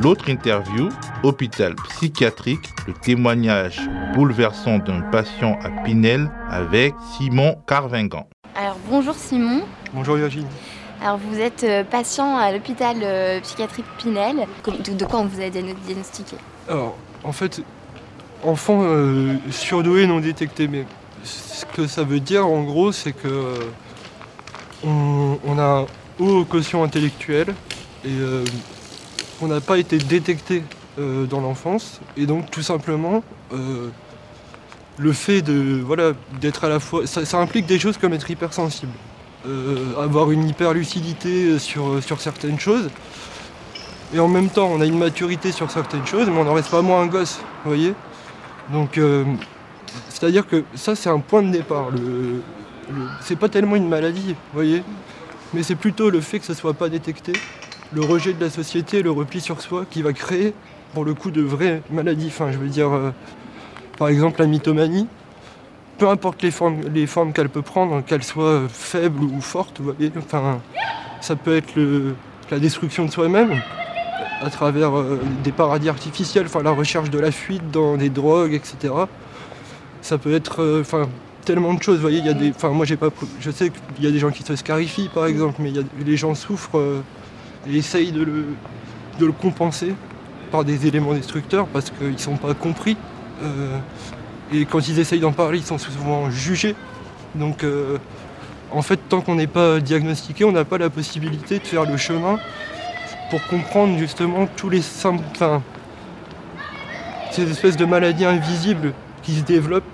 L'autre 0.00 0.28
interview, 0.28 0.90
hôpital 1.24 1.74
psychiatrique, 1.74 2.68
le 2.86 2.92
témoignage 2.92 3.80
bouleversant 4.14 4.78
d'un 4.78 5.00
patient 5.00 5.58
à 5.64 5.70
Pinel 5.82 6.30
avec 6.48 6.94
Simon 7.16 7.56
Carvingan. 7.66 8.28
Alors 8.54 8.76
bonjour 8.88 9.16
Simon. 9.16 9.62
Bonjour 9.92 10.14
Virginie. 10.14 10.46
Alors 11.02 11.18
vous 11.18 11.40
êtes 11.40 11.64
euh, 11.64 11.82
patient 11.82 12.36
à 12.36 12.52
l'hôpital 12.52 12.98
euh, 13.02 13.40
psychiatrique 13.40 13.86
Pinel. 13.98 14.46
De 14.66 15.04
quoi 15.04 15.18
on 15.18 15.26
vous 15.26 15.40
a 15.40 15.50
diagnostiqué? 15.50 16.36
Alors 16.68 16.96
en 17.24 17.32
fait, 17.32 17.60
enfant 18.44 18.82
euh, 18.84 19.34
surdoué 19.50 20.06
non 20.06 20.20
détecté. 20.20 20.68
Mais 20.68 20.84
ce 21.24 21.64
que 21.64 21.88
ça 21.88 22.04
veut 22.04 22.20
dire 22.20 22.46
en 22.46 22.62
gros, 22.62 22.92
c'est 22.92 23.12
que 23.12 23.58
on, 24.84 25.58
a 25.58 25.80
un 25.80 25.86
haut 26.20 26.44
quotient 26.44 26.84
intellectuel 26.84 27.52
et 28.04 28.10
on 29.40 29.48
n'a 29.48 29.60
pas 29.60 29.78
été 29.78 29.98
détecté 29.98 30.62
euh, 30.98 31.26
dans 31.26 31.40
l'enfance. 31.40 32.00
Et 32.16 32.26
donc 32.26 32.50
tout 32.50 32.62
simplement, 32.62 33.22
euh, 33.52 33.88
le 34.96 35.12
fait 35.12 35.42
de 35.42 35.80
voilà 35.84 36.12
d'être 36.40 36.64
à 36.64 36.68
la 36.68 36.80
fois. 36.80 37.06
Ça, 37.06 37.38
implique 37.38 37.66
des 37.66 37.78
choses 37.78 37.98
comme 37.98 38.12
être 38.12 38.30
hypersensible. 38.30 38.92
Euh, 39.46 39.96
avoir 40.02 40.30
une 40.30 40.48
hyperlucidité 40.48 41.58
sur, 41.58 42.02
sur 42.02 42.20
certaines 42.20 42.58
choses. 42.58 42.90
Et 44.12 44.18
en 44.18 44.28
même 44.28 44.48
temps, 44.48 44.68
on 44.72 44.80
a 44.80 44.86
une 44.86 44.98
maturité 44.98 45.52
sur 45.52 45.70
certaines 45.70 46.06
choses, 46.06 46.28
mais 46.28 46.38
on 46.38 46.44
n'en 46.44 46.54
reste 46.54 46.70
pas 46.70 46.82
moins 46.82 47.02
un 47.02 47.06
gosse, 47.06 47.40
voyez 47.64 47.92
Donc, 48.72 48.98
c'est-à-dire 50.08 50.46
que 50.46 50.64
ça, 50.74 50.96
c'est 50.96 51.10
un 51.10 51.18
point 51.18 51.42
de 51.42 51.50
départ. 51.50 51.90
Le, 51.90 52.42
c'est 53.20 53.36
pas 53.36 53.50
tellement 53.50 53.76
une 53.76 53.86
maladie, 53.86 54.28
vous 54.28 54.54
voyez 54.54 54.82
Mais 55.52 55.62
c'est 55.62 55.74
plutôt 55.74 56.08
le 56.08 56.22
fait 56.22 56.38
que 56.38 56.46
ça 56.46 56.54
soit 56.54 56.72
pas 56.72 56.88
détecté 56.88 57.34
le 57.92 58.02
rejet 58.02 58.32
de 58.32 58.40
la 58.42 58.50
société, 58.50 59.02
le 59.02 59.10
repli 59.10 59.40
sur 59.40 59.60
soi 59.60 59.86
qui 59.90 60.02
va 60.02 60.12
créer 60.12 60.54
pour 60.94 61.04
le 61.04 61.14
coup 61.14 61.30
de 61.30 61.42
vraies 61.42 61.82
maladies. 61.90 62.28
Enfin, 62.28 62.50
je 62.52 62.58
veux 62.58 62.68
dire, 62.68 62.92
euh, 62.92 63.10
par 63.96 64.08
exemple, 64.08 64.40
la 64.40 64.46
mythomanie, 64.46 65.06
peu 65.98 66.08
importe 66.08 66.42
les 66.42 66.50
formes, 66.50 67.32
qu'elle 67.32 67.48
peut 67.48 67.62
prendre, 67.62 68.04
qu'elle 68.04 68.22
soit 68.22 68.62
faible 68.68 69.24
ou 69.24 69.40
forte, 69.40 69.78
vous 69.80 69.92
voyez, 69.92 70.12
enfin, 70.16 70.60
ça 71.20 71.34
peut 71.34 71.56
être 71.56 71.72
la 72.50 72.58
destruction 72.58 73.04
de 73.06 73.10
soi-même 73.10 73.60
à 74.40 74.50
travers 74.50 74.96
euh, 74.96 75.18
des 75.42 75.50
paradis 75.50 75.88
artificiels, 75.88 76.46
enfin, 76.46 76.62
la 76.62 76.70
recherche 76.70 77.10
de 77.10 77.18
la 77.18 77.32
fuite 77.32 77.70
dans 77.72 77.96
des 77.96 78.08
drogues, 78.08 78.54
etc. 78.54 78.94
Ça 80.00 80.16
peut 80.16 80.32
être 80.32 80.62
euh, 80.62 80.84
tellement 81.44 81.74
de 81.74 81.82
choses. 81.82 81.96
Vous 81.96 82.02
voyez, 82.02 82.18
il 82.18 82.26
y 82.26 82.28
a 82.28 82.34
des. 82.34 82.50
Enfin, 82.50 82.68
moi, 82.68 82.86
j'ai 82.86 82.96
pas. 82.96 83.08
Je 83.40 83.50
sais 83.50 83.70
qu'il 83.96 84.04
y 84.04 84.08
a 84.08 84.12
des 84.12 84.20
gens 84.20 84.30
qui 84.30 84.44
se 84.44 84.54
scarifient, 84.54 85.10
par 85.12 85.26
exemple, 85.26 85.56
mais 85.58 85.72
les 86.06 86.16
gens 86.16 86.36
souffrent 86.36 87.02
et 87.66 87.76
essayent 87.76 88.12
de 88.12 88.22
le, 88.22 88.44
de 89.18 89.26
le 89.26 89.32
compenser 89.32 89.94
par 90.50 90.64
des 90.64 90.86
éléments 90.86 91.14
destructeurs 91.14 91.66
parce 91.66 91.90
qu'ils 91.90 92.12
ne 92.12 92.18
sont 92.18 92.36
pas 92.36 92.54
compris. 92.54 92.96
Euh, 93.42 93.78
et 94.52 94.64
quand 94.64 94.88
ils 94.88 94.98
essayent 94.98 95.20
d'en 95.20 95.32
parler, 95.32 95.58
ils 95.58 95.64
sont 95.64 95.78
souvent 95.78 96.30
jugés. 96.30 96.74
Donc 97.34 97.64
euh, 97.64 97.98
en 98.70 98.82
fait, 98.82 98.98
tant 99.08 99.20
qu'on 99.20 99.34
n'est 99.34 99.46
pas 99.46 99.80
diagnostiqué, 99.80 100.44
on 100.44 100.52
n'a 100.52 100.64
pas 100.64 100.78
la 100.78 100.90
possibilité 100.90 101.58
de 101.58 101.64
faire 101.64 101.84
le 101.84 101.96
chemin 101.96 102.38
pour 103.30 103.44
comprendre 103.46 103.98
justement 103.98 104.46
tous 104.56 104.70
les 104.70 104.82
symptômes, 104.82 105.60
ces 107.30 107.50
espèces 107.50 107.76
de 107.76 107.84
maladies 107.84 108.24
invisibles 108.24 108.94
qui 109.22 109.34
se 109.34 109.42
développent 109.42 109.84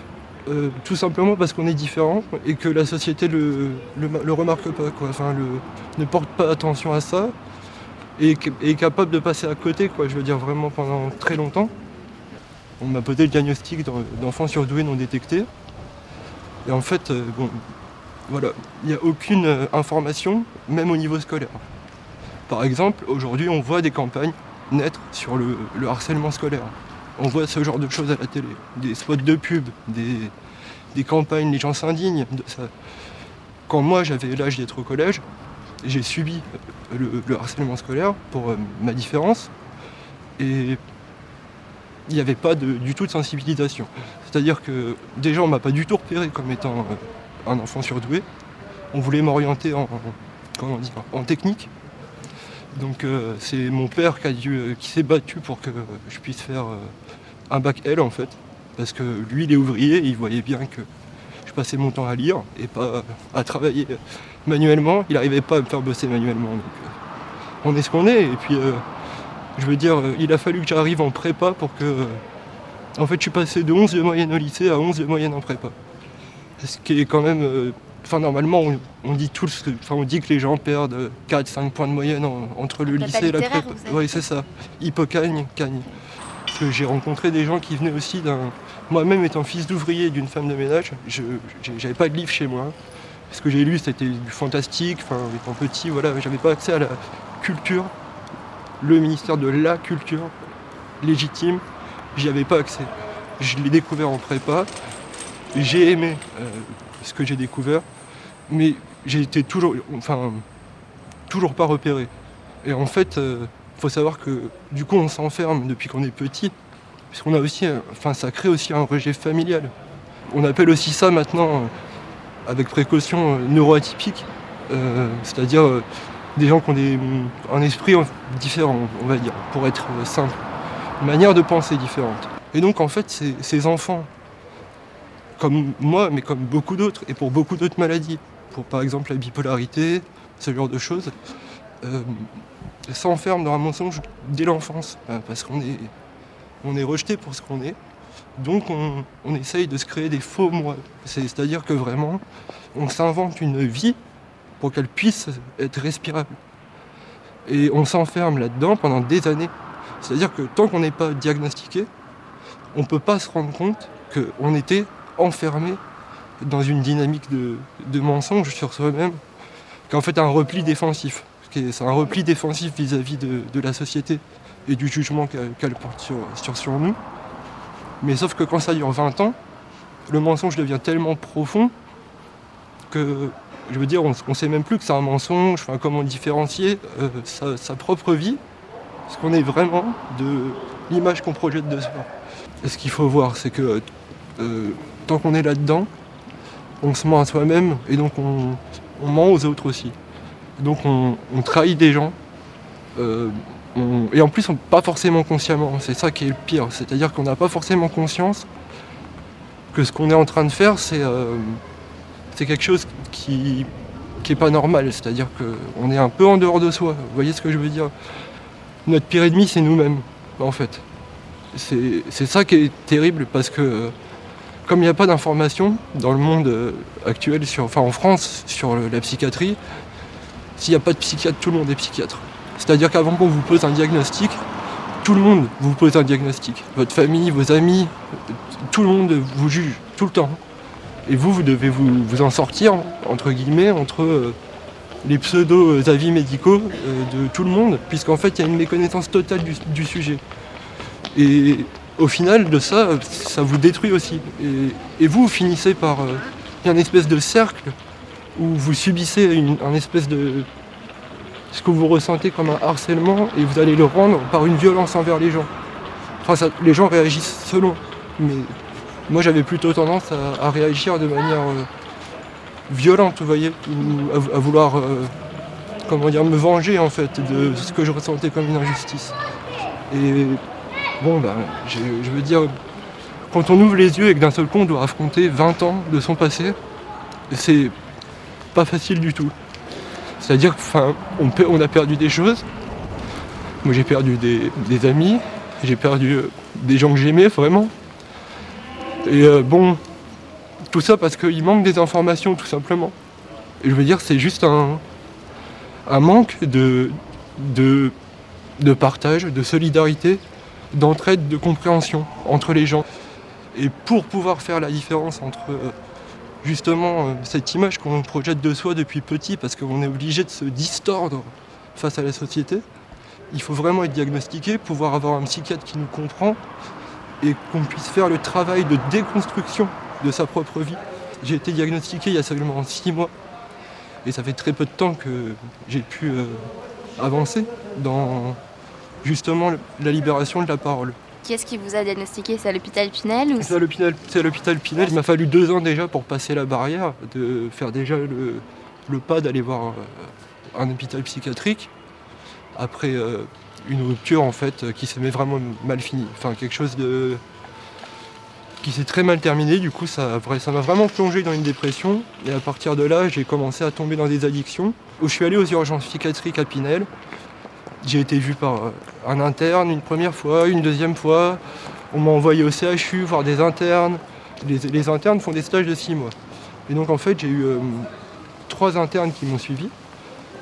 euh, 0.48 0.68
tout 0.84 0.94
simplement 0.94 1.36
parce 1.36 1.52
qu'on 1.52 1.66
est 1.66 1.74
différent 1.74 2.22
et 2.46 2.54
que 2.54 2.68
la 2.68 2.84
société 2.84 3.28
le, 3.28 3.70
le, 3.98 4.32
remarque 4.32 4.68
pas, 4.70 4.90
quoi. 4.90 5.08
Enfin, 5.08 5.34
ne 5.98 6.04
porte 6.04 6.28
pas 6.36 6.50
attention 6.50 6.92
à 6.92 7.00
ça 7.00 7.28
et 8.20 8.74
capable 8.74 9.10
de 9.10 9.18
passer 9.18 9.46
à 9.46 9.54
côté, 9.54 9.88
quoi, 9.88 10.08
je 10.08 10.14
veux 10.14 10.22
dire 10.22 10.38
vraiment 10.38 10.70
pendant 10.70 11.10
très 11.18 11.36
longtemps. 11.36 11.68
On 12.82 12.86
m'a 12.86 13.02
posé 13.02 13.24
le 13.24 13.28
diagnostic 13.28 13.84
d'enfants 14.20 14.46
surdoués 14.46 14.82
non 14.82 14.94
détectés. 14.94 15.44
Et 16.68 16.70
en 16.70 16.80
fait, 16.80 17.10
euh, 17.10 17.24
bon, 17.36 17.48
voilà, 18.30 18.48
il 18.82 18.88
n'y 18.88 18.94
a 18.94 19.02
aucune 19.02 19.46
euh, 19.46 19.66
information, 19.72 20.44
même 20.68 20.90
au 20.90 20.96
niveau 20.96 21.20
scolaire. 21.20 21.48
Par 22.48 22.64
exemple, 22.64 23.04
aujourd'hui, 23.06 23.48
on 23.48 23.60
voit 23.60 23.82
des 23.82 23.90
campagnes 23.90 24.32
naître 24.72 25.00
sur 25.12 25.36
le, 25.36 25.56
harcèlement 25.88 26.30
scolaire. 26.30 26.62
On 27.18 27.28
voit 27.28 27.46
ce 27.46 27.62
genre 27.62 27.78
de 27.78 27.88
choses 27.88 28.10
à 28.10 28.16
la 28.18 28.26
télé, 28.26 28.48
des 28.76 28.94
spots 28.94 29.16
de 29.16 29.36
pub, 29.36 29.68
des, 29.88 30.30
des 30.96 31.04
campagnes, 31.04 31.52
les 31.52 31.58
gens 31.58 31.72
s'indignent. 31.72 32.26
Quand 33.68 33.82
moi 33.82 34.04
j'avais 34.04 34.34
l'âge 34.34 34.56
d'être 34.56 34.78
au 34.78 34.82
collège, 34.82 35.20
j'ai 35.84 36.02
subi 36.02 36.40
le, 36.98 37.36
harcèlement 37.36 37.76
scolaire 37.76 38.14
pour 38.30 38.50
euh, 38.50 38.58
ma 38.82 38.92
différence 38.92 39.50
et 40.40 40.76
il 42.08 42.14
n'y 42.14 42.20
avait 42.20 42.34
pas 42.34 42.54
du 42.54 42.94
tout 42.94 43.06
de 43.06 43.10
sensibilisation. 43.10 43.86
C'est-à-dire 44.26 44.62
que 44.62 44.94
déjà 45.16 45.40
on 45.42 45.46
m'a 45.46 45.58
pas 45.58 45.70
du 45.70 45.86
tout 45.86 45.96
repéré 45.96 46.28
comme 46.28 46.50
étant 46.50 46.80
euh, 46.80 47.50
un 47.50 47.58
enfant 47.58 47.82
surdoué. 47.82 48.22
On 48.92 49.00
voulait 49.00 49.22
m'orienter 49.22 49.72
en, 49.74 51.24
technique. 51.24 51.68
Donc 52.78 53.04
euh, 53.04 53.34
c'est 53.38 53.70
mon 53.70 53.88
père 53.88 54.20
qui, 54.20 54.50
qui 54.78 54.88
s'est 54.88 55.02
battu 55.02 55.40
pour 55.40 55.60
que 55.60 55.70
je 56.10 56.18
puisse 56.18 56.40
faire 56.40 56.66
un 57.50 57.60
bac 57.60 57.82
L 57.84 58.00
en 58.00 58.10
fait. 58.10 58.28
Parce 58.76 58.92
que 58.92 59.02
lui 59.30 59.44
il 59.44 59.52
est 59.52 59.56
ouvrier 59.56 59.98
et 59.98 60.06
il 60.06 60.16
voyait 60.16 60.42
bien 60.42 60.66
que 60.66 60.82
passais 61.54 61.76
mon 61.76 61.90
temps 61.90 62.06
à 62.06 62.14
lire 62.14 62.42
et 62.58 62.66
pas 62.66 63.02
à 63.34 63.44
travailler 63.44 63.86
manuellement. 64.46 65.04
Il 65.08 65.14
n'arrivait 65.14 65.40
pas 65.40 65.58
à 65.58 65.60
me 65.60 65.66
faire 65.66 65.80
bosser 65.80 66.06
manuellement. 66.06 66.50
Donc, 66.50 66.60
euh, 66.60 66.88
on 67.64 67.76
est 67.76 67.82
ce 67.82 67.90
qu'on 67.90 68.06
est. 68.06 68.24
Et 68.24 68.36
puis, 68.40 68.54
euh, 68.54 68.72
je 69.58 69.66
veux 69.66 69.76
dire, 69.76 69.98
euh, 69.98 70.14
il 70.18 70.32
a 70.32 70.38
fallu 70.38 70.60
que 70.60 70.66
j'arrive 70.66 71.00
en 71.00 71.10
prépa 71.10 71.52
pour 71.52 71.74
que. 71.76 72.06
En 72.98 73.06
fait, 73.06 73.16
je 73.16 73.22
suis 73.22 73.30
passé 73.30 73.64
de 73.64 73.72
11 73.72 73.92
de 73.92 74.02
moyenne 74.02 74.32
au 74.32 74.38
lycée 74.38 74.70
à 74.70 74.78
11 74.78 74.98
de 74.98 75.04
moyenne 75.04 75.34
en 75.34 75.40
prépa. 75.40 75.68
Ce 76.64 76.78
qui 76.78 77.00
est 77.00 77.06
quand 77.06 77.22
même. 77.22 77.72
Enfin, 78.04 78.20
normalement, 78.20 78.62
on, 79.02 79.14
dit 79.14 79.30
tous, 79.30 79.64
enfin, 79.80 79.94
on 79.94 80.04
dit 80.04 80.20
que 80.20 80.28
les 80.28 80.38
gens 80.38 80.58
perdent 80.58 81.10
4-5 81.28 81.70
points 81.70 81.88
de 81.88 81.92
moyenne 81.92 82.24
entre 82.58 82.84
le 82.84 82.96
lycée 82.96 83.28
et 83.28 83.32
la 83.32 83.40
prépa. 83.40 83.66
Oui, 83.92 84.08
c'est 84.08 84.20
ça. 84.20 84.44
Hippocagne, 84.80 85.46
cagne. 85.56 85.80
Parce 85.80 86.03
que 86.58 86.70
j'ai 86.70 86.84
rencontré 86.84 87.30
des 87.30 87.44
gens 87.44 87.60
qui 87.60 87.76
venaient 87.76 87.92
aussi 87.92 88.20
d'un. 88.20 88.50
Moi-même 88.90 89.24
étant 89.24 89.44
fils 89.44 89.66
d'ouvrier 89.66 90.10
d'une 90.10 90.28
femme 90.28 90.48
de 90.48 90.54
ménage, 90.54 90.92
je 91.08 91.22
n'avais 91.66 91.94
pas 91.94 92.08
de 92.08 92.16
livre 92.16 92.30
chez 92.30 92.46
moi 92.46 92.72
ce 93.34 93.42
que 93.42 93.50
j'ai 93.50 93.64
lu 93.64 93.78
c'était 93.78 94.06
du 94.06 94.30
fantastique, 94.30 94.98
enfin 95.02 95.18
étant 95.34 95.52
petit, 95.54 95.90
voilà, 95.90 96.18
j'avais 96.20 96.38
pas 96.38 96.52
accès 96.52 96.72
à 96.72 96.78
la 96.78 96.88
culture, 97.42 97.84
le 98.80 99.00
ministère 99.00 99.36
de 99.36 99.48
la 99.48 99.76
culture 99.76 100.30
légitime, 101.02 101.58
j'y 102.16 102.28
avais 102.28 102.44
pas 102.44 102.58
accès. 102.58 102.84
Je 103.40 103.56
l'ai 103.58 103.70
découvert 103.70 104.08
en 104.08 104.18
prépa, 104.18 104.64
j'ai 105.56 105.90
aimé 105.90 106.16
euh, 106.40 106.48
ce 107.02 107.12
que 107.12 107.24
j'ai 107.24 107.34
découvert, 107.34 107.80
mais 108.50 108.74
j'ai 109.04 109.22
été 109.22 109.42
toujours, 109.42 109.74
enfin, 109.96 110.32
toujours 111.28 111.54
pas 111.54 111.66
repéré. 111.66 112.06
Et 112.64 112.72
en 112.72 112.86
fait, 112.86 113.18
il 113.74 113.78
euh, 113.78 113.80
faut 113.80 113.88
savoir 113.88 114.18
que 114.18 114.42
du 114.72 114.84
coup 114.84 114.96
on 114.96 115.08
s'enferme 115.08 115.66
depuis 115.66 115.88
qu'on 115.88 116.02
est 116.02 116.10
petit, 116.10 116.50
puisqu'on 117.10 117.34
a 117.34 117.38
aussi, 117.38 117.66
enfin 117.92 118.14
ça 118.14 118.30
crée 118.30 118.48
aussi 118.48 118.72
un 118.72 118.82
rejet 118.82 119.12
familial. 119.12 119.70
On 120.34 120.44
appelle 120.44 120.70
aussi 120.70 120.90
ça 120.90 121.10
maintenant 121.10 121.68
avec 122.46 122.68
précaution 122.68 123.36
euh, 123.36 123.38
neuroatypiques, 123.48 124.24
euh, 124.70 125.08
c'est-à-dire 125.22 125.62
euh, 125.62 125.82
des 126.36 126.48
gens 126.48 126.60
qui 126.60 126.70
ont 126.70 126.76
un 127.52 127.62
esprit 127.62 127.94
différent, 128.40 128.76
on 129.02 129.06
va 129.06 129.16
dire, 129.16 129.32
pour 129.52 129.66
être 129.66 129.86
simple, 130.04 130.34
une 131.00 131.06
manière 131.06 131.34
de 131.34 131.42
penser 131.42 131.76
différente. 131.76 132.28
Et 132.54 132.60
donc 132.60 132.80
en 132.80 132.88
fait, 132.88 133.08
ces, 133.40 133.66
enfants, 133.66 134.04
comme 135.38 135.72
moi, 135.80 136.10
mais 136.10 136.22
comme 136.22 136.40
beaucoup 136.40 136.76
d'autres, 136.76 137.02
et 137.08 137.14
pour 137.14 137.30
beaucoup 137.30 137.56
d'autres 137.56 137.78
maladies, 137.78 138.18
pour 138.50 138.64
par 138.64 138.82
exemple 138.82 139.12
la 139.12 139.18
bipolarité, 139.18 140.02
ce 140.40 140.52
genre 140.52 140.68
de 140.68 140.78
choses, 140.78 141.12
s'enferment 142.92 143.44
dans 143.44 143.54
un 143.54 143.58
mensonge 143.58 144.00
dès 144.28 144.44
l'enfance, 144.44 144.98
parce 145.26 145.42
qu'on 145.42 145.60
est, 145.60 145.78
on 146.64 146.76
est 146.76 146.82
rejeté 146.82 147.16
pour 147.16 147.34
ce 147.34 147.42
qu'on 147.42 147.62
est. 147.62 147.74
Donc 148.38 148.64
on, 148.68 149.34
essaye 149.34 149.68
de 149.68 149.76
se 149.76 149.84
créer 149.84 150.08
des 150.08 150.20
faux 150.20 150.50
moi. 150.50 150.76
C'est-à-dire 151.04 151.64
que 151.64 151.72
vraiment, 151.72 152.20
on 152.76 152.88
s'invente 152.88 153.40
une 153.40 153.64
vie 153.64 153.94
pour 154.60 154.72
qu'elle 154.72 154.88
puisse 154.88 155.28
être 155.58 155.80
respirable. 155.80 156.34
Et 157.48 157.70
on 157.72 157.84
s'enferme 157.84 158.38
là-dedans 158.38 158.76
pendant 158.76 159.00
des 159.00 159.28
années. 159.28 159.50
C'est-à-dire 160.00 160.34
que 160.34 160.42
tant 160.42 160.68
qu'on 160.68 160.80
n'est 160.80 160.90
pas 160.90 161.12
diagnostiqué, 161.12 161.86
on 162.76 162.80
ne 162.80 162.86
peut 162.86 162.98
pas 162.98 163.18
se 163.18 163.30
rendre 163.30 163.52
compte 163.52 163.88
qu'on 164.12 164.54
était 164.54 164.84
enfermé 165.18 165.74
dans 166.42 166.62
une 166.62 166.82
dynamique 166.82 167.28
de, 167.30 168.00
mensonge 168.00 168.54
sur 168.54 168.72
soi-même, 168.72 169.12
qu'en 169.90 170.00
fait 170.00 170.18
un 170.18 170.28
repli 170.28 170.62
défensif. 170.62 171.24
C'est 171.54 171.84
un 171.84 171.92
repli 171.92 172.24
défensif 172.24 172.72
vis-à-vis 172.76 173.16
de, 173.16 173.60
la 173.60 173.72
société 173.72 174.18
et 174.68 174.76
du 174.76 174.88
jugement 174.88 175.26
qu'elle 175.26 175.74
porte 175.74 176.00
sur, 176.00 176.72
nous. 176.72 176.94
Mais 178.02 178.16
sauf 178.16 178.34
que 178.34 178.44
quand 178.44 178.58
ça 178.58 178.74
dure 178.74 178.90
20 178.90 179.20
ans, 179.20 179.34
le 180.10 180.20
mensonge 180.20 180.56
devient 180.56 180.80
tellement 180.82 181.16
profond 181.16 181.70
que, 182.90 183.30
je 183.70 183.78
veux 183.78 183.86
dire, 183.86 184.04
on 184.04 184.12
ne 184.28 184.34
sait 184.34 184.48
même 184.48 184.64
plus 184.64 184.78
que 184.78 184.84
c'est 184.84 184.92
un 184.92 185.00
mensonge, 185.00 185.66
comment 185.80 186.02
différencier 186.02 186.78
euh, 187.00 187.56
sa, 187.56 187.76
propre 187.76 188.14
vie 188.14 188.36
ce 189.08 189.16
qu'on 189.18 189.32
est 189.32 189.42
vraiment 189.42 189.84
de 190.18 190.50
l'image 190.90 191.22
qu'on 191.22 191.32
projette 191.32 191.68
de 191.68 191.80
soi. 191.80 192.04
Et 192.64 192.68
ce 192.68 192.78
qu'il 192.78 192.90
faut 192.90 193.08
voir, 193.08 193.36
c'est 193.36 193.50
que 193.50 193.80
euh, 194.40 194.70
tant 195.06 195.18
qu'on 195.18 195.34
est 195.34 195.42
là-dedans, 195.42 195.86
on 196.82 196.94
se 196.94 197.06
ment 197.06 197.20
à 197.20 197.24
soi-même 197.24 197.76
et 197.88 197.96
donc 197.96 198.12
on, 198.18 198.56
ment 199.06 199.32
aux 199.32 199.44
autres 199.44 199.66
aussi. 199.66 199.90
Donc 200.60 200.78
on, 200.84 201.16
trahit 201.44 201.76
des 201.76 201.92
gens. 201.92 202.12
Euh, 202.98 203.28
et 204.12 204.20
en 204.20 204.28
plus, 204.28 204.48
pas 204.70 204.82
forcément 204.82 205.24
consciemment. 205.24 205.74
C'est 205.80 205.94
ça 205.94 206.10
qui 206.10 206.24
est 206.26 206.28
le 206.28 206.36
pire. 206.46 206.68
C'est-à-dire 206.70 207.12
qu'on 207.12 207.24
n'a 207.24 207.36
pas 207.36 207.48
forcément 207.48 207.88
conscience 207.88 208.46
que 209.72 209.82
ce 209.82 209.90
qu'on 209.90 210.10
est 210.10 210.14
en 210.14 210.24
train 210.24 210.44
de 210.44 210.52
faire, 210.52 210.78
c'est 210.78 211.02
euh, 211.02 211.34
quelque 212.36 212.62
chose 212.62 212.86
qui 213.10 213.66
n'est 214.28 214.36
pas 214.36 214.50
normal. 214.50 214.92
C'est-à-dire 214.92 215.26
qu'on 215.36 215.90
est 215.90 215.98
un 215.98 216.08
peu 216.08 216.26
en 216.26 216.36
dehors 216.36 216.60
de 216.60 216.70
soi. 216.70 216.92
Vous 216.92 217.14
voyez 217.14 217.32
ce 217.32 217.42
que 217.42 217.50
je 217.50 217.58
veux 217.58 217.68
dire? 217.68 217.90
Notre 218.86 219.06
pire 219.06 219.24
ennemi, 219.24 219.48
c'est 219.48 219.60
nous-mêmes, 219.60 219.98
en 220.38 220.52
fait. 220.52 220.80
C'est 221.56 222.26
ça 222.26 222.44
qui 222.44 222.56
est 222.56 222.72
terrible 222.86 223.26
parce 223.32 223.48
que 223.48 223.90
comme 224.66 224.80
il 224.80 224.82
n'y 224.82 224.88
a 224.88 224.94
pas 224.94 225.06
d'informations 225.06 225.76
dans 225.94 226.12
le 226.12 226.18
monde 226.18 226.46
euh, 226.48 226.72
actuel, 227.06 227.42
enfin 227.58 227.80
en 227.80 227.90
France, 227.90 228.44
sur 228.46 228.76
la 228.76 229.00
psychiatrie, 229.00 229.56
s'il 230.56 230.72
n'y 230.72 230.76
a 230.76 230.80
pas 230.80 230.92
de 230.92 230.98
psychiatre, 230.98 231.38
tout 231.40 231.50
le 231.50 231.58
monde 231.58 231.70
est 231.70 231.74
psychiatre. 231.74 232.18
C'est-à-dire 232.58 232.90
qu'avant 232.90 233.12
qu'on 233.12 233.28
vous 233.28 233.40
pose 233.42 233.64
un 233.64 233.70
diagnostic, 233.70 234.30
tout 235.02 235.14
le 235.14 235.20
monde 235.20 235.46
vous 235.60 235.74
pose 235.74 235.96
un 235.96 236.02
diagnostic. 236.02 236.62
Votre 236.76 236.92
famille, 236.92 237.30
vos 237.30 237.52
amis, 237.52 237.86
tout 238.70 238.82
le 238.82 238.88
monde 238.88 239.12
vous 239.36 239.48
juge 239.48 239.74
tout 239.96 240.06
le 240.06 240.10
temps. 240.10 240.30
Et 241.10 241.16
vous, 241.16 241.32
vous 241.32 241.42
devez 241.42 241.68
vous, 241.68 242.22
en 242.22 242.30
sortir, 242.30 242.74
entre 243.06 243.30
guillemets, 243.30 243.70
entre 243.70 244.02
euh, 244.02 244.34
les 245.06 245.18
pseudo-avis 245.18 246.10
médicaux 246.10 246.62
euh, 246.62 247.24
de 247.24 247.28
tout 247.28 247.44
le 247.44 247.50
monde, 247.50 247.78
puisqu'en 247.90 248.16
fait, 248.16 248.38
il 248.38 248.42
y 248.42 248.44
a 248.44 248.48
une 248.48 248.56
méconnaissance 248.56 249.10
totale 249.10 249.40
du 249.42 249.84
sujet. 249.84 250.16
Et 251.18 251.58
au 251.98 252.08
final 252.08 252.50
de 252.50 252.58
ça, 252.58 252.88
ça 253.02 253.42
vous 253.42 253.58
détruit 253.58 253.92
aussi. 253.92 254.20
Et, 255.00 255.06
vous, 255.06 255.28
finissez 255.28 255.74
par 255.74 256.00
euh, 256.00 256.14
un 256.64 256.76
espèce 256.76 257.06
de 257.06 257.18
cercle 257.18 257.70
où 258.38 258.46
vous 258.46 258.74
subissez 258.74 259.24
une, 259.24 259.56
un 259.64 259.74
espèce 259.74 260.08
de 260.08 260.44
ce 261.52 261.62
que 261.62 261.70
vous 261.70 261.86
ressentez 261.86 262.30
comme 262.30 262.50
un 262.50 262.58
harcèlement 262.60 263.28
et 263.38 263.44
vous 263.44 263.58
allez 263.60 263.76
le 263.76 263.84
rendre 263.84 264.18
par 264.32 264.44
une 264.44 264.56
violence 264.56 264.96
envers 264.96 265.18
les 265.18 265.30
gens. 265.30 265.44
Enfin, 266.26 266.48
les 266.62 266.74
gens 266.74 266.88
réagissent 266.88 267.44
selon, 267.44 267.74
mais 268.18 268.34
moi 269.08 269.22
j'avais 269.22 269.42
plutôt 269.42 269.72
tendance 269.72 270.10
à, 270.40 270.50
réagir 270.50 270.98
de 270.98 271.06
manière 271.06 271.40
euh, 271.40 271.62
violente, 272.72 273.20
vous 273.20 273.26
voyez, 273.26 273.52
ou 273.68 274.16
à, 274.34 274.38
vouloir, 274.38 274.78
euh, 274.78 275.04
comment 275.88 276.08
dire, 276.08 276.24
me 276.24 276.36
venger 276.36 276.78
en 276.78 276.90
fait 276.90 277.20
de 277.30 277.54
ce 277.54 277.72
que 277.72 277.84
je 277.84 277.92
ressentais 277.92 278.30
comme 278.30 278.48
une 278.48 278.56
injustice. 278.56 279.12
Et 279.94 280.26
bon, 281.02 281.20
ben, 281.20 281.34
je, 281.68 282.10
veux 282.10 282.22
dire, 282.22 282.42
quand 283.32 283.50
on 283.50 283.60
ouvre 283.60 283.76
les 283.76 283.96
yeux 283.98 284.08
et 284.08 284.14
que 284.14 284.20
d'un 284.20 284.32
seul 284.32 284.46
coup 284.46 284.58
on 284.58 284.64
doit 284.64 284.82
affronter 284.82 285.28
20 285.28 285.62
ans 285.62 285.76
de 285.92 286.00
son 286.00 286.16
passé, 286.16 286.52
c'est 287.30 287.70
pas 288.54 288.64
facile 288.64 289.00
du 289.00 289.12
tout. 289.12 289.30
C'est-à-dire 290.20 290.56
qu'on 290.56 290.94
on 291.48 291.60
a 291.60 291.68
perdu 291.68 291.96
des 291.96 292.08
choses. 292.08 292.44
Moi 293.64 293.74
j'ai 293.74 293.84
perdu 293.84 294.16
des, 294.16 294.88
amis, 294.88 295.18
j'ai 295.62 295.76
perdu 295.76 296.12
euh, 296.12 296.30
des 296.56 296.78
gens 296.78 296.90
que 296.92 296.98
j'aimais 296.98 297.28
vraiment. 297.28 297.68
Et 299.06 299.22
euh, 299.22 299.42
bon, 299.42 299.76
tout 300.70 300.80
ça 300.80 300.96
parce 300.96 301.16
qu'il 301.16 301.42
manque 301.44 301.62
des 301.62 301.78
informations 301.78 302.34
tout 302.34 302.46
simplement. 302.46 302.90
Et 303.64 303.70
je 303.70 303.74
veux 303.74 303.84
dire, 303.84 304.00
c'est 304.00 304.18
juste 304.18 304.44
un, 304.44 304.78
manque 306.00 306.38
de, 306.42 306.90
de, 307.38 307.90
de 308.60 308.74
partage, 308.74 309.24
de 309.24 309.42
solidarité 309.42 310.18
d'entraide, 310.74 311.28
de 311.28 311.36
compréhension 311.36 312.04
entre 312.26 312.52
les 312.52 312.66
gens. 312.66 312.84
Et 313.56 313.68
pour 313.84 314.04
pouvoir 314.04 314.42
faire 314.42 314.60
la 314.60 314.70
différence 314.70 315.22
entre 315.22 315.38
euh, 315.50 315.70
justement 316.44 317.08
euh, 317.08 317.14
cette 317.22 317.54
image 317.54 317.78
qu'on 317.78 318.02
projette 318.02 318.40
de 318.40 318.54
soi 318.54 318.74
depuis 318.74 319.00
petit, 319.00 319.36
parce 319.36 319.56
qu'on 319.56 319.82
est 319.82 319.86
obligé 319.86 320.24
de 320.24 320.30
se 320.30 320.44
distordre 320.44 321.22
face 321.74 321.98
à 321.98 322.02
la 322.02 322.12
société, 322.12 322.60
il 323.32 323.42
faut 323.42 323.54
vraiment 323.54 323.84
être 323.84 323.92
diagnostiqué, 323.92 324.58
pouvoir 324.58 324.94
avoir 324.94 325.14
un 325.14 325.24
psychiatre 325.24 325.64
qui 325.64 325.78
nous 325.78 325.86
comprend 325.86 326.36
et 327.22 327.34
qu'on 327.50 327.62
puisse 327.62 327.88
faire 327.88 328.08
le 328.08 328.18
travail 328.18 328.64
de 328.64 328.78
déconstruction 328.90 329.66
de 330.04 330.10
sa 330.10 330.26
propre 330.26 330.60
vie. 330.60 330.76
J'ai 331.22 331.36
été 331.36 331.52
diagnostiqué 331.52 332.10
il 332.10 332.16
y 332.16 332.18
a 332.18 332.22
seulement 332.22 332.62
six 332.62 332.92
mois 332.92 333.08
et 334.06 334.12
ça 334.12 334.22
fait 334.22 334.34
très 334.34 334.52
peu 334.52 334.66
de 334.66 334.70
temps 334.70 334.94
que 334.94 335.34
j'ai 335.68 335.80
pu 335.80 336.10
euh, 336.10 336.26
avancer 337.00 337.44
dans 337.78 338.36
justement 339.04 339.52
la 339.80 339.90
libération 339.90 340.42
de 340.42 340.48
la 340.48 340.56
parole. 340.56 340.92
Qui 341.24 341.32
est-ce 341.32 341.46
qui 341.46 341.56
vous 341.56 341.74
a 341.74 341.82
diagnostiqué? 341.82 342.36
C'est 342.36 342.50
à 342.50 342.52
l'hôpital 342.52 342.90
Pinel. 342.90 343.38
C'est 343.40 343.54
à 343.54 343.58
l'hôpital 344.22 344.58
Pinel. 344.58 344.88
Il 344.90 344.94
m'a 344.94 345.02
fallu 345.02 345.26
deux 345.26 345.50
ans 345.50 345.62
déjà 345.62 345.88
pour 345.88 346.04
passer 346.04 346.34
la 346.34 346.44
barrière, 346.44 346.92
de 347.14 347.48
faire 347.50 347.72
déjà 347.72 347.96
le, 347.96 348.98
pas 348.98 349.22
d'aller 349.22 349.40
voir 349.40 349.72
un 350.56 350.70
hôpital 350.70 351.02
psychiatrique. 351.02 351.70
Après 352.58 352.92
euh, 352.92 353.22
une 353.70 353.86
rupture 353.86 354.22
en 354.22 354.32
fait 354.32 354.70
qui 354.72 354.84
s'est 354.84 355.00
vraiment 355.00 355.40
mal 355.64 355.80
finie. 355.80 356.06
Enfin 356.12 356.34
quelque 356.34 356.54
chose 356.54 356.76
de 356.76 357.16
qui 358.62 358.70
s'est 358.70 358.84
très 358.84 359.02
mal 359.02 359.18
terminé. 359.18 359.58
Du 359.58 359.70
coup 359.70 359.86
ça 359.86 360.20
m'a 360.28 360.60
vraiment 360.60 360.88
plongé 360.88 361.22
dans 361.22 361.32
une 361.32 361.42
dépression. 361.42 362.02
Et 362.26 362.32
à 362.32 362.38
partir 362.38 362.76
de 362.76 362.82
là 362.82 363.08
j'ai 363.08 363.24
commencé 363.24 363.64
à 363.64 363.70
tomber 363.70 363.96
dans 363.96 364.08
des 364.08 364.26
addictions. 364.26 364.74
Je 365.02 365.08
suis 365.08 365.24
allé 365.24 365.38
aux 365.38 365.46
urgences 365.46 365.86
psychiatriques 365.86 366.38
à 366.38 366.44
Pinel. 366.44 366.84
J'ai 367.86 368.00
été 368.00 368.18
vu 368.18 368.34
par 368.34 368.54
euh, 368.54 368.70
un 369.06 369.20
interne 369.20 369.70
une 369.70 369.82
première 369.82 370.14
fois, 370.14 370.48
une 370.48 370.62
deuxième 370.62 370.94
fois. 370.94 371.38
On 371.92 372.00
m'a 372.00 372.10
envoyé 372.10 372.42
au 372.42 372.50
CHU 372.50 373.04
voir 373.04 373.24
des 373.24 373.40
internes. 373.40 373.98
Les, 374.48 374.88
internes 374.88 375.20
font 375.20 375.32
des 375.32 375.42
stages 375.42 375.66
de 375.66 375.74
six 375.74 375.94
mois. 375.94 376.10
Et 376.70 376.74
donc 376.74 376.88
en 376.88 376.96
fait 376.96 377.20
j'ai 377.20 377.28
eu 377.28 377.44
euh, 377.44 377.58
trois 378.48 378.78
internes 378.78 379.12
qui 379.12 379.26
m'ont 379.26 379.38
suivi. 379.38 379.68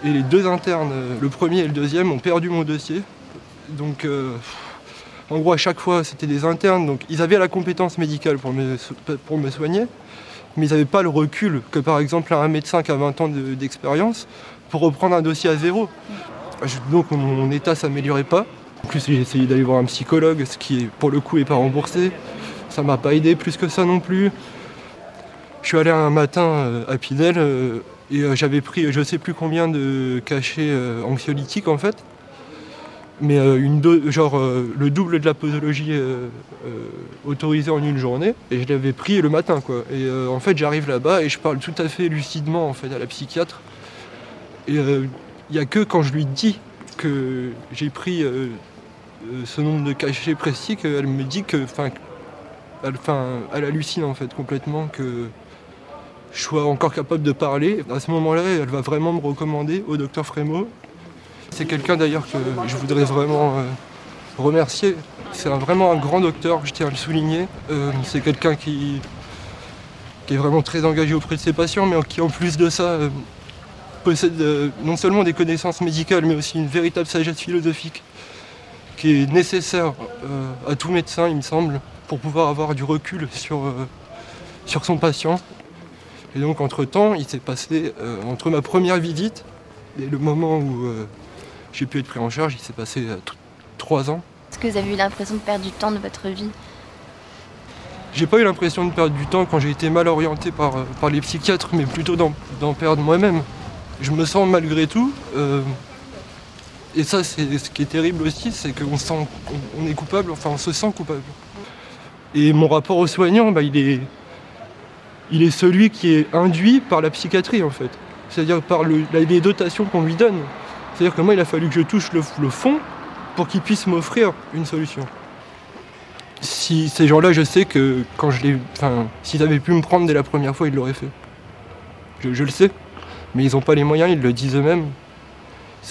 Et 0.04 0.08
les 0.08 0.22
deux 0.22 0.46
internes, 0.46 0.90
euh, 0.92 1.16
le 1.20 1.28
premier 1.28 1.60
et 1.60 1.66
le 1.66 1.72
deuxième, 1.72 2.12
ont 2.12 2.18
perdu 2.20 2.48
mon 2.48 2.62
dossier. 2.62 3.02
Donc 3.70 4.06
en 5.30 5.38
gros 5.38 5.52
à 5.52 5.56
chaque 5.56 5.80
fois 5.80 6.04
c'était 6.04 6.26
des 6.26 6.44
internes, 6.44 6.84
donc 6.86 7.02
ils 7.08 7.22
avaient 7.22 7.38
la 7.38 7.48
compétence 7.48 7.96
médicale 7.96 8.38
pour 8.38 8.52
me, 8.52 8.76
pour 9.26 9.38
me 9.38 9.50
soigner, 9.50 9.86
mais 10.56 10.66
ils 10.66 10.70
n'avaient 10.70 10.84
pas 10.84 11.02
le 11.02 11.08
recul 11.08 11.62
que 11.70 11.78
par 11.78 12.00
exemple 12.00 12.34
un 12.34 12.48
médecin 12.48 12.82
qui 12.82 12.90
a 12.90 12.96
20 12.96 13.20
ans 13.20 13.28
d'expérience 13.28 14.26
pour 14.68 14.80
reprendre 14.80 15.14
un 15.16 15.22
dossier 15.22 15.48
à 15.48 15.56
zéro. 15.56 15.88
Donc 16.90 17.10
mon 17.10 17.50
état 17.50 17.74
s'améliorait 17.74 18.24
pas. 18.24 18.46
En 18.84 18.88
plus 18.88 19.06
j'ai 19.06 19.20
essayé 19.20 19.46
d'aller 19.46 19.62
voir 19.62 19.78
un 19.78 19.84
psychologue, 19.84 20.44
ce 20.44 20.58
qui 20.58 20.88
pour 20.98 21.10
le 21.10 21.20
coup 21.20 21.38
n'est 21.38 21.44
pas 21.44 21.54
remboursé. 21.54 22.12
Ça 22.68 22.82
m'a 22.82 22.96
pas 22.96 23.14
aidé 23.14 23.36
plus 23.36 23.56
que 23.56 23.68
ça 23.68 23.84
non 23.84 24.00
plus. 24.00 24.30
Je 25.62 25.68
suis 25.68 25.78
allé 25.78 25.90
un 25.90 26.10
matin 26.10 26.42
euh, 26.42 26.84
à 26.88 26.98
Pinel 26.98 27.36
euh, 27.38 27.78
et 28.10 28.20
euh, 28.20 28.34
j'avais 28.34 28.60
pris 28.60 28.92
je 28.92 29.02
sais 29.02 29.18
plus 29.18 29.32
combien 29.32 29.68
de 29.68 30.20
cachets 30.24 30.72
anxiolytiques 31.04 31.68
en 31.68 31.78
fait. 31.78 31.96
Mais 33.20 33.36
une 33.36 34.10
genre 34.10 34.36
le 34.36 34.90
double 34.90 35.20
de 35.20 35.26
la 35.26 35.34
posologie 35.34 35.92
autorisée 37.24 37.70
en 37.70 37.78
une 37.78 37.96
journée. 37.96 38.34
Et 38.50 38.60
je 38.60 38.66
l'avais 38.66 38.92
pris 38.92 39.22
le 39.22 39.28
matin 39.28 39.60
quoi. 39.60 39.84
Et 39.92 40.08
en 40.28 40.40
fait 40.40 40.58
j'arrive 40.58 40.88
là-bas 40.88 41.22
et 41.22 41.28
je 41.28 41.38
parle 41.38 41.58
tout 41.58 41.74
à 41.78 41.86
fait 41.86 42.08
lucidement 42.08 42.68
en 42.68 42.72
fait 42.72 42.92
à 42.92 42.98
la 42.98 43.06
psychiatre. 43.06 43.60
Et 44.66 44.76
n'y 45.52 45.58
a 45.58 45.66
que 45.66 45.80
quand 45.80 46.02
je 46.02 46.12
lui 46.12 46.24
dis 46.24 46.58
que 46.96 47.52
j'ai 47.72 47.90
pris 47.90 48.22
euh, 48.22 48.48
euh, 49.30 49.42
ce 49.44 49.60
nombre 49.60 49.84
de 49.84 49.92
cachets 49.92 50.34
précis 50.34 50.76
qu'elle 50.76 51.06
me 51.06 51.24
dit 51.24 51.44
que. 51.44 51.62
Enfin, 51.62 51.90
elle, 52.82 52.94
elle 53.54 53.64
hallucine 53.64 54.04
en 54.04 54.14
fait 54.14 54.32
complètement 54.34 54.88
que 54.88 55.28
je 56.32 56.42
sois 56.42 56.64
encore 56.64 56.92
capable 56.92 57.22
de 57.22 57.32
parler. 57.32 57.84
À 57.90 58.00
ce 58.00 58.10
moment-là, 58.10 58.42
elle 58.42 58.68
va 58.68 58.80
vraiment 58.80 59.12
me 59.12 59.20
recommander 59.20 59.84
au 59.86 59.96
docteur 59.96 60.24
Frémo. 60.24 60.68
C'est 61.50 61.66
quelqu'un 61.66 61.96
d'ailleurs 61.96 62.24
que 62.26 62.38
je 62.66 62.76
voudrais 62.76 63.04
vraiment 63.04 63.58
euh, 63.58 63.64
remercier. 64.38 64.96
C'est 65.32 65.50
vraiment 65.50 65.92
un 65.92 65.96
grand 65.96 66.20
docteur, 66.20 66.64
je 66.64 66.72
tiens 66.72 66.86
à 66.86 66.90
le 66.90 66.96
souligner. 66.96 67.46
c'est 68.04 68.20
quelqu'un 68.20 68.54
qui, 68.54 69.00
est 70.30 70.36
vraiment 70.36 70.62
très 70.62 70.84
engagé 70.84 71.14
auprès 71.14 71.36
de 71.36 71.40
ses 71.40 71.52
patients, 71.52 71.86
mais 71.86 71.96
qui 72.08 72.20
en 72.20 72.28
plus 72.28 72.56
de 72.56 72.70
ça 72.70 72.98
possède 74.02 74.40
euh, 74.40 74.68
non 74.84 74.96
seulement 74.96 75.24
des 75.24 75.32
connaissances 75.32 75.80
médicales, 75.80 76.26
mais 76.26 76.34
aussi 76.34 76.58
une 76.58 76.66
véritable 76.66 77.06
sagesse 77.06 77.38
philosophique 77.38 78.02
qui 78.96 79.22
est 79.22 79.32
nécessaire 79.32 79.94
euh, 80.24 80.52
à 80.68 80.76
tout 80.76 80.90
médecin, 80.90 81.28
il 81.28 81.36
me 81.36 81.42
semble, 81.42 81.80
pour 82.08 82.18
pouvoir 82.18 82.48
avoir 82.48 82.74
du 82.74 82.84
recul 82.84 83.28
sur, 83.32 83.64
euh, 83.64 83.88
sur 84.66 84.84
son 84.84 84.98
patient. 84.98 85.40
Et 86.36 86.40
donc, 86.40 86.60
entre-temps, 86.60 87.14
il 87.14 87.26
s'est 87.26 87.38
passé, 87.38 87.92
entre 88.26 88.48
ma 88.48 88.62
première 88.62 88.96
visite 88.96 89.44
et 90.00 90.06
le 90.06 90.16
moment 90.16 90.56
où 90.56 90.90
j'ai 91.74 91.84
pu 91.84 91.98
être 91.98 92.06
pris 92.06 92.20
en 92.20 92.30
charge, 92.30 92.54
il 92.54 92.58
s'est 92.58 92.72
passé 92.72 93.06
trois 93.76 94.08
ans. 94.08 94.22
Est-ce 94.50 94.58
que 94.58 94.66
vous 94.66 94.78
avez 94.78 94.94
eu 94.94 94.96
l'impression 94.96 95.34
de 95.34 95.40
perdre 95.40 95.62
du 95.62 95.70
temps 95.72 95.90
de 95.90 95.98
votre 95.98 96.28
vie? 96.28 96.48
J'ai 98.14 98.26
pas 98.26 98.38
eu 98.38 98.44
l'impression 98.44 98.86
de 98.86 98.92
perdre 98.92 99.14
du 99.14 99.26
temps 99.26 99.44
quand 99.44 99.58
j'ai 99.58 99.68
été 99.68 99.90
mal 99.90 100.08
orienté 100.08 100.52
par, 100.52 100.86
par 101.02 101.10
les 101.10 101.20
psychiatres, 101.20 101.68
mais 101.74 101.84
plutôt 101.84 102.16
d'en 102.16 102.72
perdre 102.72 103.02
moi-même 103.02 103.42
je 104.02 104.10
me 104.10 104.24
sens 104.24 104.48
malgré 104.48 104.86
tout 104.86 105.12
euh, 105.36 105.62
Et 106.94 107.04
ça, 107.04 107.24
c'est 107.24 107.58
ce 107.58 107.70
qui 107.70 107.82
est 107.82 107.86
terrible 107.86 108.22
aussi, 108.26 108.52
c'est 108.52 108.72
qu'on 108.72 108.98
sent, 108.98 109.26
on 109.78 109.86
est 109.86 109.94
coupable, 109.94 110.32
enfin 110.32 110.50
on 110.50 110.58
se 110.58 110.72
sent 110.72 110.92
coupable. 110.94 111.22
Et 112.34 112.52
mon 112.52 112.68
rapport 112.68 112.98
aux 112.98 113.06
soignants, 113.06 113.52
bah, 113.52 113.62
il, 113.62 113.76
est, 113.76 114.00
il 115.30 115.42
est 115.42 115.50
celui 115.50 115.90
qui 115.90 116.12
est 116.14 116.34
induit 116.34 116.80
par 116.80 117.00
la 117.00 117.10
psychiatrie 117.10 117.62
en 117.62 117.70
fait. 117.70 117.90
C'est-à-dire 118.28 118.62
par 118.62 118.82
le, 118.82 119.04
les 119.12 119.40
dotations 119.40 119.84
qu'on 119.84 120.02
lui 120.02 120.14
donne. 120.14 120.40
C'est-à-dire 120.94 121.14
que 121.14 121.20
moi, 121.20 121.34
il 121.34 121.40
a 121.40 121.44
fallu 121.44 121.68
que 121.68 121.74
je 121.74 121.80
touche 121.80 122.10
le, 122.12 122.22
fond 122.50 122.78
pour 123.36 123.46
qu'ils 123.46 123.60
puissent 123.60 123.86
m'offrir 123.86 124.32
une 124.54 124.64
solution. 124.64 125.06
Si 126.40 126.88
ces 126.88 127.06
gens-là, 127.06 127.32
je 127.32 127.42
sais 127.42 127.66
que 127.66 128.04
quand 128.16 128.30
je 128.30 128.42
les. 128.42 128.58
Enfin, 128.72 129.06
s'ils 129.22 129.42
avaient 129.42 129.60
pu 129.60 129.72
me 129.72 129.80
prendre 129.80 130.06
dès 130.06 130.14
la 130.14 130.22
première 130.22 130.56
fois, 130.56 130.68
ils 130.68 130.74
l'auraient 130.74 130.92
fait. 130.94 131.08
Je 132.20 132.42
le 132.42 132.50
sais. 132.50 132.70
Mais 133.34 133.44
ils 133.44 133.52
n'ont 133.54 133.60
pas 133.62 133.74
les 133.74 133.84
moyens, 133.84 134.10
ils 134.12 134.20
le 134.20 134.32
disent 134.32 134.56
eux-mêmes. 134.56 134.86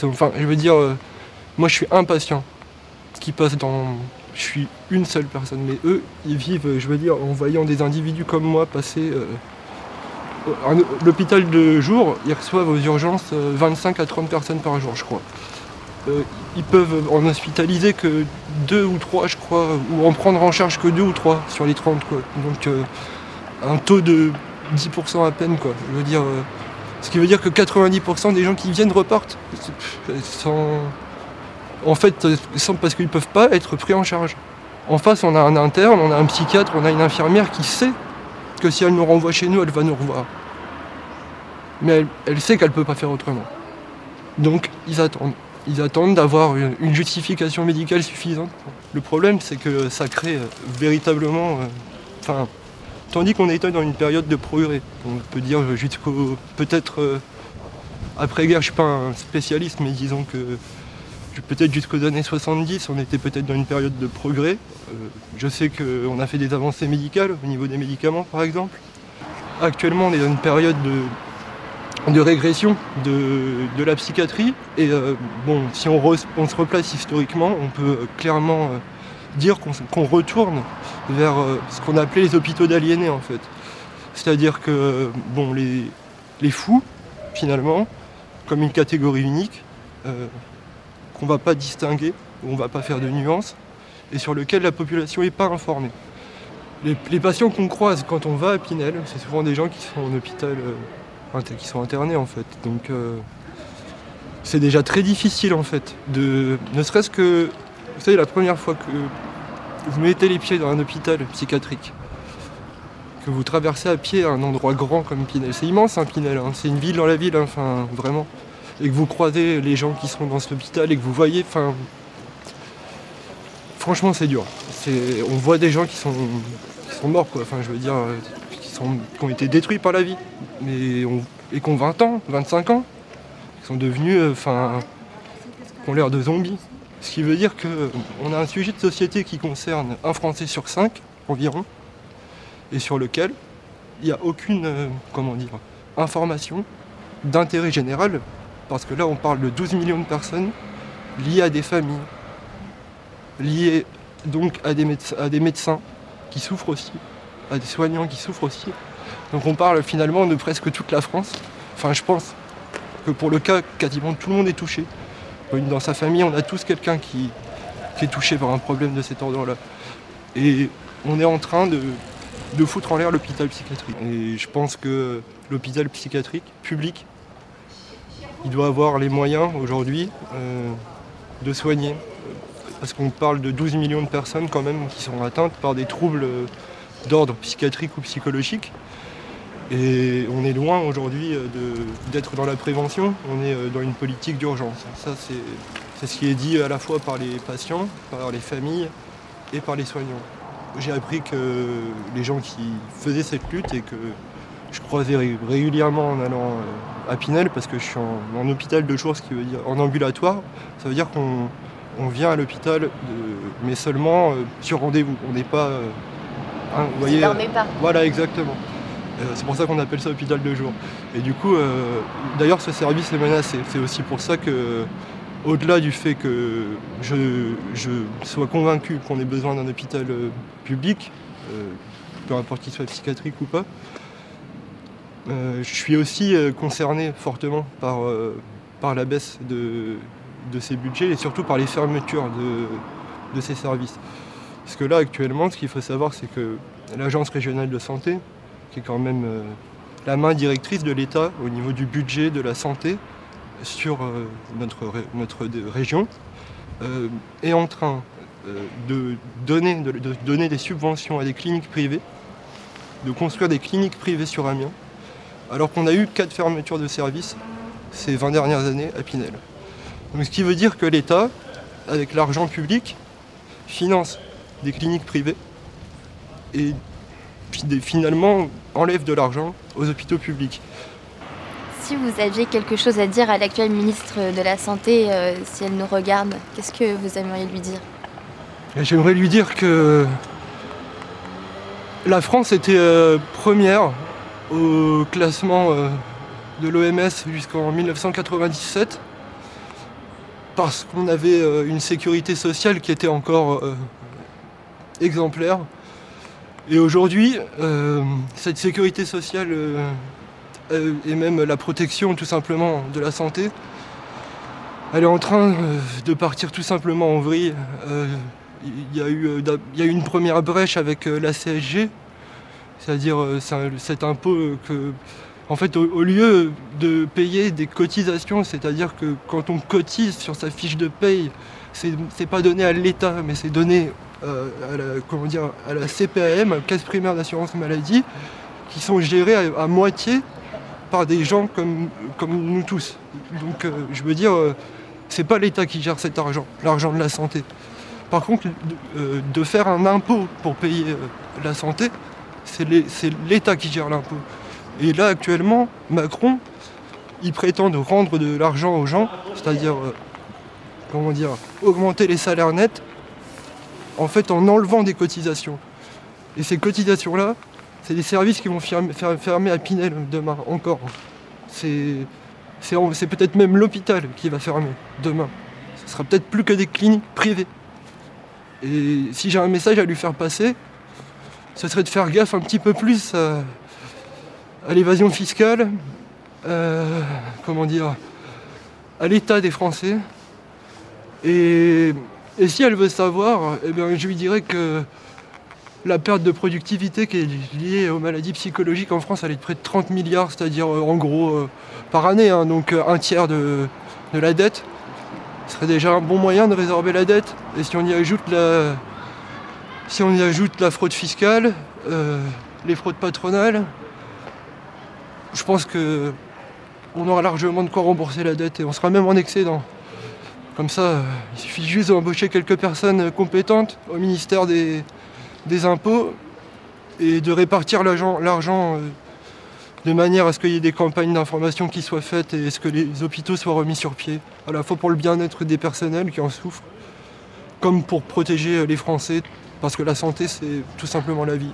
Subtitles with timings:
[0.03, 0.95] Enfin, je veux dire, euh,
[1.57, 2.43] moi je suis impatient.
[3.15, 3.95] Ce qui passe dans.
[4.33, 7.65] Je suis une seule personne, mais eux, ils vivent, euh, je veux dire, en voyant
[7.65, 9.11] des individus comme moi passer.
[9.13, 9.25] euh,
[11.05, 15.03] L'hôpital de jour, ils reçoivent aux urgences euh, 25 à 30 personnes par jour, je
[15.03, 15.21] crois.
[16.07, 16.21] Euh,
[16.57, 18.25] ils peuvent en hospitaliser que
[18.67, 21.65] deux ou trois, je crois, ou en prendre en charge que deux ou trois sur
[21.65, 22.19] les 30, quoi.
[22.43, 22.81] Donc euh,
[23.63, 24.31] un taux de
[24.75, 25.73] 10% à peine, quoi.
[25.91, 26.23] Je veux dire.
[27.01, 29.37] Ce qui veut dire que 90% des gens qui viennent repartent.
[31.85, 34.35] En fait, sans- parce qu'ils ne peuvent pas être pris en charge.
[34.89, 37.63] En face, on a un interne, on a un psychiatre, on a une infirmière qui
[37.63, 37.91] sait
[38.61, 40.25] que si elle nous renvoie chez nous, elle va nous revoir.
[41.81, 43.43] Mais elle, sait qu'elle ne peut pas faire autrement.
[44.37, 45.33] Donc, ils attendent.
[45.67, 48.49] Ils attendent d'avoir une, une justification médicale suffisante.
[48.93, 50.45] Le problème, c'est que ça crée euh,
[50.79, 51.59] véritablement.
[51.61, 51.65] euh,
[52.21, 52.47] Enfin,
[53.11, 54.81] Tandis qu'on était dans une période de progrès.
[55.05, 56.37] On peut dire jusqu'au.
[56.55, 57.19] Peut-être euh,
[58.17, 60.57] après-guerre, je suis pas un spécialiste, mais disons que
[61.47, 64.57] peut-être jusqu'aux années 70, on était peut-être dans une période de progrès.
[64.89, 68.79] Euh, je sais qu'on a fait des avancées médicales au niveau des médicaments, par exemple.
[69.61, 74.53] Actuellement, on est dans une période de, de régression de, de la psychiatrie.
[74.77, 75.15] Et euh,
[75.45, 78.69] bon, si on, se replace historiquement, on peut clairement
[79.35, 79.57] dire
[79.91, 80.61] qu'on retourne
[81.09, 83.39] vers euh, ce qu'on appelait les hôpitaux d'aliénés en fait.
[84.13, 85.85] C'est-à-dire que bon, les,
[86.41, 86.83] les fous,
[87.33, 87.87] finalement,
[88.47, 89.63] comme une catégorie unique,
[90.05, 90.27] euh,
[91.13, 92.13] qu'on va pas distinguer,
[92.45, 93.55] on va pas faire de nuances,
[94.11, 95.91] et sur lequel la population n'est pas informée.
[96.83, 100.01] Les, patients qu'on croise quand on va à Pinel, c'est souvent des gens qui sont
[100.01, 100.55] en hôpital,
[101.35, 102.45] euh, qui sont internés en fait.
[102.63, 102.89] Donc
[104.43, 107.49] c'est déjà très difficile en fait, de, ne serait-ce que,
[108.01, 111.93] vous savez, la première fois que vous mettez les pieds dans un hôpital psychiatrique,
[113.23, 115.53] que vous traversez à pied un endroit grand comme Pinel.
[115.53, 116.51] C'est immense un Pinel, hein.
[116.55, 118.25] c'est une ville dans la ville, hein, enfin vraiment.
[118.81, 121.45] Et que vous croisez les gens qui sont dans cet hôpital et que vous voyez,
[121.47, 121.75] enfin.
[123.77, 124.45] Franchement, c'est dur.
[125.29, 126.11] On voit des gens qui sont,
[126.89, 127.43] qui sont morts, quoi.
[127.43, 127.93] Enfin, je veux dire,
[128.49, 130.17] qui, sont, qui ont été détruits par la vie.
[130.59, 131.05] Mais
[131.53, 132.83] et qui ont 20 ans, 25 ans.
[133.61, 134.79] Qui sont devenus, euh, enfin.
[135.83, 136.57] qui ont l'air de zombies.
[137.01, 140.69] Ce qui veut dire qu'on a un sujet de société qui concerne un Français sur
[140.69, 141.65] cinq environ,
[142.71, 143.31] et sur lequel
[144.01, 144.87] il n'y a aucune euh,
[145.97, 146.63] information
[147.23, 148.21] d'intérêt général,
[148.69, 150.51] parce que là on parle de 12 millions de personnes
[151.25, 151.99] liées à des familles,
[153.39, 153.85] liées
[154.25, 155.79] donc à des médecins
[156.29, 156.93] qui souffrent aussi,
[157.51, 158.71] à des soignants qui souffrent aussi.
[159.33, 161.33] Donc on parle finalement de presque toute la France.
[161.75, 162.33] Enfin je pense
[163.05, 164.85] que pour le cas, quasiment tout le monde est touché.
[165.53, 167.29] Dans sa famille, on a tous quelqu'un qui,
[168.01, 169.55] est touché par un problème de cet ordre-là.
[170.35, 170.69] Et
[171.05, 171.79] on est en train de,
[172.57, 173.95] de foutre en l'air l'hôpital psychiatrique.
[174.01, 177.05] Et je pense que l'hôpital psychiatrique public,
[178.45, 180.71] il doit avoir les moyens aujourd'hui euh,
[181.43, 181.95] de soigner.
[182.79, 185.85] Parce qu'on parle de 12 millions de personnes quand même qui sont atteintes par des
[185.85, 186.25] troubles
[187.09, 188.71] d'ordre psychiatrique ou psychologique.
[189.71, 191.45] Et on est loin aujourd'hui euh,
[192.11, 194.85] d'être dans la prévention, on est euh, dans une politique d'urgence.
[194.95, 198.89] Ça, c'est ce qui est dit à la fois par les patients, par les familles
[199.53, 200.19] et par les soignants.
[200.79, 201.35] J'ai appris que
[202.15, 202.63] les gens qui
[202.99, 203.95] faisaient cette lutte et que
[204.73, 208.49] je croisais ré- régulièrement en allant euh, à Pinel, parce que je suis en, en
[208.49, 210.41] hôpital de jour, ce qui veut dire en ambulatoire,
[210.79, 211.47] ça veut dire qu'on
[211.99, 212.89] on vient à l'hôpital,
[213.65, 215.15] mais seulement sur rendez-vous.
[215.29, 215.71] On n'est pas.
[216.77, 217.33] hein, vous voyez, pas.
[217.81, 218.55] voilà, exactement.
[219.21, 220.71] Euh, c'est pour ça qu'on appelle ça hôpital de jour.
[221.15, 221.99] Et du coup, euh,
[222.39, 223.57] d'ailleurs, ce service est menacé.
[223.69, 224.85] C'est aussi pour ça que,
[225.45, 226.65] au-delà du fait que
[227.01, 227.15] je,
[228.23, 230.29] sois convaincu qu'on ait besoin d'un hôpital euh,
[230.63, 231.11] public,
[232.27, 233.65] peu importe qu'il soit psychiatrique ou pas,
[235.27, 237.97] je suis aussi concerné fortement par,
[238.79, 239.97] par la baisse de,
[240.53, 243.99] de ces budgets et surtout par les fermetures de, de ces services.
[244.63, 246.55] Parce que là, actuellement, ce qu'il faut savoir, c'est que
[246.97, 248.17] l'Agence régionale de santé,
[248.71, 249.43] qui est quand même euh,
[250.05, 252.97] la main directrice de l'État au niveau du budget de la santé
[253.63, 254.27] sur euh,
[254.59, 256.07] notre, notre région,
[256.81, 257.09] euh,
[257.43, 258.01] est en train
[258.87, 261.99] de, donner, de donner des subventions à des cliniques privées,
[263.05, 264.71] de construire des cliniques privées sur Amiens,
[265.51, 267.35] alors qu'on a eu quatre fermetures de services
[267.91, 269.33] ces 20 dernières années à Pinel.
[270.13, 271.29] Donc, ce qui veut dire que l'État,
[271.87, 272.95] avec l'argent public,
[273.67, 274.17] finance
[274.63, 275.35] des cliniques privées
[276.55, 276.73] et
[277.81, 280.61] finalement enlève de l'argent aux hôpitaux publics.
[281.81, 285.63] Si vous aviez quelque chose à dire à l'actuelle ministre de la Santé, euh, si
[285.63, 287.79] elle nous regarde, qu'est-ce que vous aimeriez lui dire?
[288.77, 290.05] J'aimerais lui dire que
[292.05, 293.91] la France était euh, première
[294.51, 295.89] au classement euh,
[296.61, 298.99] de l'OMS jusqu'en 1997
[300.55, 303.61] parce qu'on avait euh, une sécurité sociale qui était encore
[304.99, 305.59] exemplaire.
[306.69, 307.37] Et aujourd'hui,
[308.35, 309.49] cette sécurité sociale
[310.71, 313.49] et même la protection tout simplement de la santé,
[314.93, 315.55] elle est en train
[316.05, 317.53] de partir tout simplement en vrille.
[318.63, 321.89] Il y, a eu, euh, y une première brèche avec euh, la CSG,
[322.77, 323.39] c'est-à-dire euh,
[323.77, 324.37] cet impôt
[324.67, 324.91] que,
[325.49, 330.51] en fait, au, lieu de payer des cotisations, c'est-à-dire que quand on cotise sur sa
[330.51, 331.31] fiche de paye,
[331.73, 333.91] c'est pas donné à l'État, mais c'est donné
[334.23, 338.03] à, la, comment dire, à la CPAM, Caisse primaire d'assurance maladie,
[338.69, 340.21] qui sont gérés à, moitié
[340.89, 342.97] par des gens comme, comme nous tous.
[343.41, 344.31] Donc je veux dire,
[345.09, 347.43] c'est pas l'État qui gère cet argent, l'argent de la santé.
[348.11, 348.47] Par contre,
[348.97, 350.95] euh, de faire un impôt pour payer euh,
[351.45, 351.89] la santé,
[352.43, 352.67] c'est
[353.27, 354.17] l'État qui gère l'impôt.
[354.81, 356.37] Et là, actuellement, Macron,
[357.23, 359.93] il prétend de rendre de l'argent aux gens, c'est-à-dire, euh,
[360.91, 361.29] comment dire,
[361.61, 362.81] augmenter les salaires nets,
[363.97, 365.57] en fait, en enlevant des cotisations.
[366.37, 367.35] Et ces cotisations-là,
[367.83, 370.79] c'est des services qui vont fermer, à Pinel demain, encore.
[371.47, 372.05] C'est
[372.61, 374.71] peut-être même l'hôpital qui va fermer
[375.03, 375.29] demain.
[375.85, 377.47] Ce sera peut-être plus que des cliniques privées.
[378.63, 380.55] Et si j'ai un message à lui faire passer,
[381.55, 383.43] ce serait de faire gaffe un petit peu plus à,
[384.69, 385.69] l'évasion fiscale,
[387.45, 387.95] comment dire,
[388.99, 389.97] à l'état des Français.
[391.23, 391.93] Et,
[392.47, 394.83] si elle veut savoir, eh bien, je lui dirais que
[395.85, 397.27] la perte de productivité qui est
[397.59, 400.81] liée aux maladies psychologiques en France, elle est de près de 30 milliards, c'est-à-dire euh,
[400.81, 401.49] en gros euh,
[401.91, 403.67] par année, hein, donc un tiers de
[404.13, 404.63] la dette
[405.51, 407.35] ce serait déjà un bon moyen de résorber la dette.
[407.57, 408.75] Et si on y ajoute la,
[409.89, 411.53] si on y ajoute la fraude fiscale,
[411.89, 412.23] euh,
[412.65, 413.63] les fraudes patronales,
[415.33, 416.13] je pense que
[416.95, 419.61] on aura largement de quoi rembourser la dette et on sera même en excédent.
[420.55, 421.01] Comme ça,
[421.33, 424.83] il suffit juste d'embaucher quelques personnes compétentes au ministère des,
[425.63, 426.13] impôts
[426.99, 428.19] et de répartir l'argent
[428.75, 428.79] euh,
[429.85, 432.51] de manière à ce qu'il y ait des campagnes d'information qui soient faites et à
[432.51, 435.57] ce que les hôpitaux soient remis sur pied, à la fois pour le bien-être des
[435.57, 436.63] personnels qui en souffrent,
[437.61, 439.23] comme pour protéger les Français,
[439.61, 441.53] parce que la santé, c'est tout simplement la vie.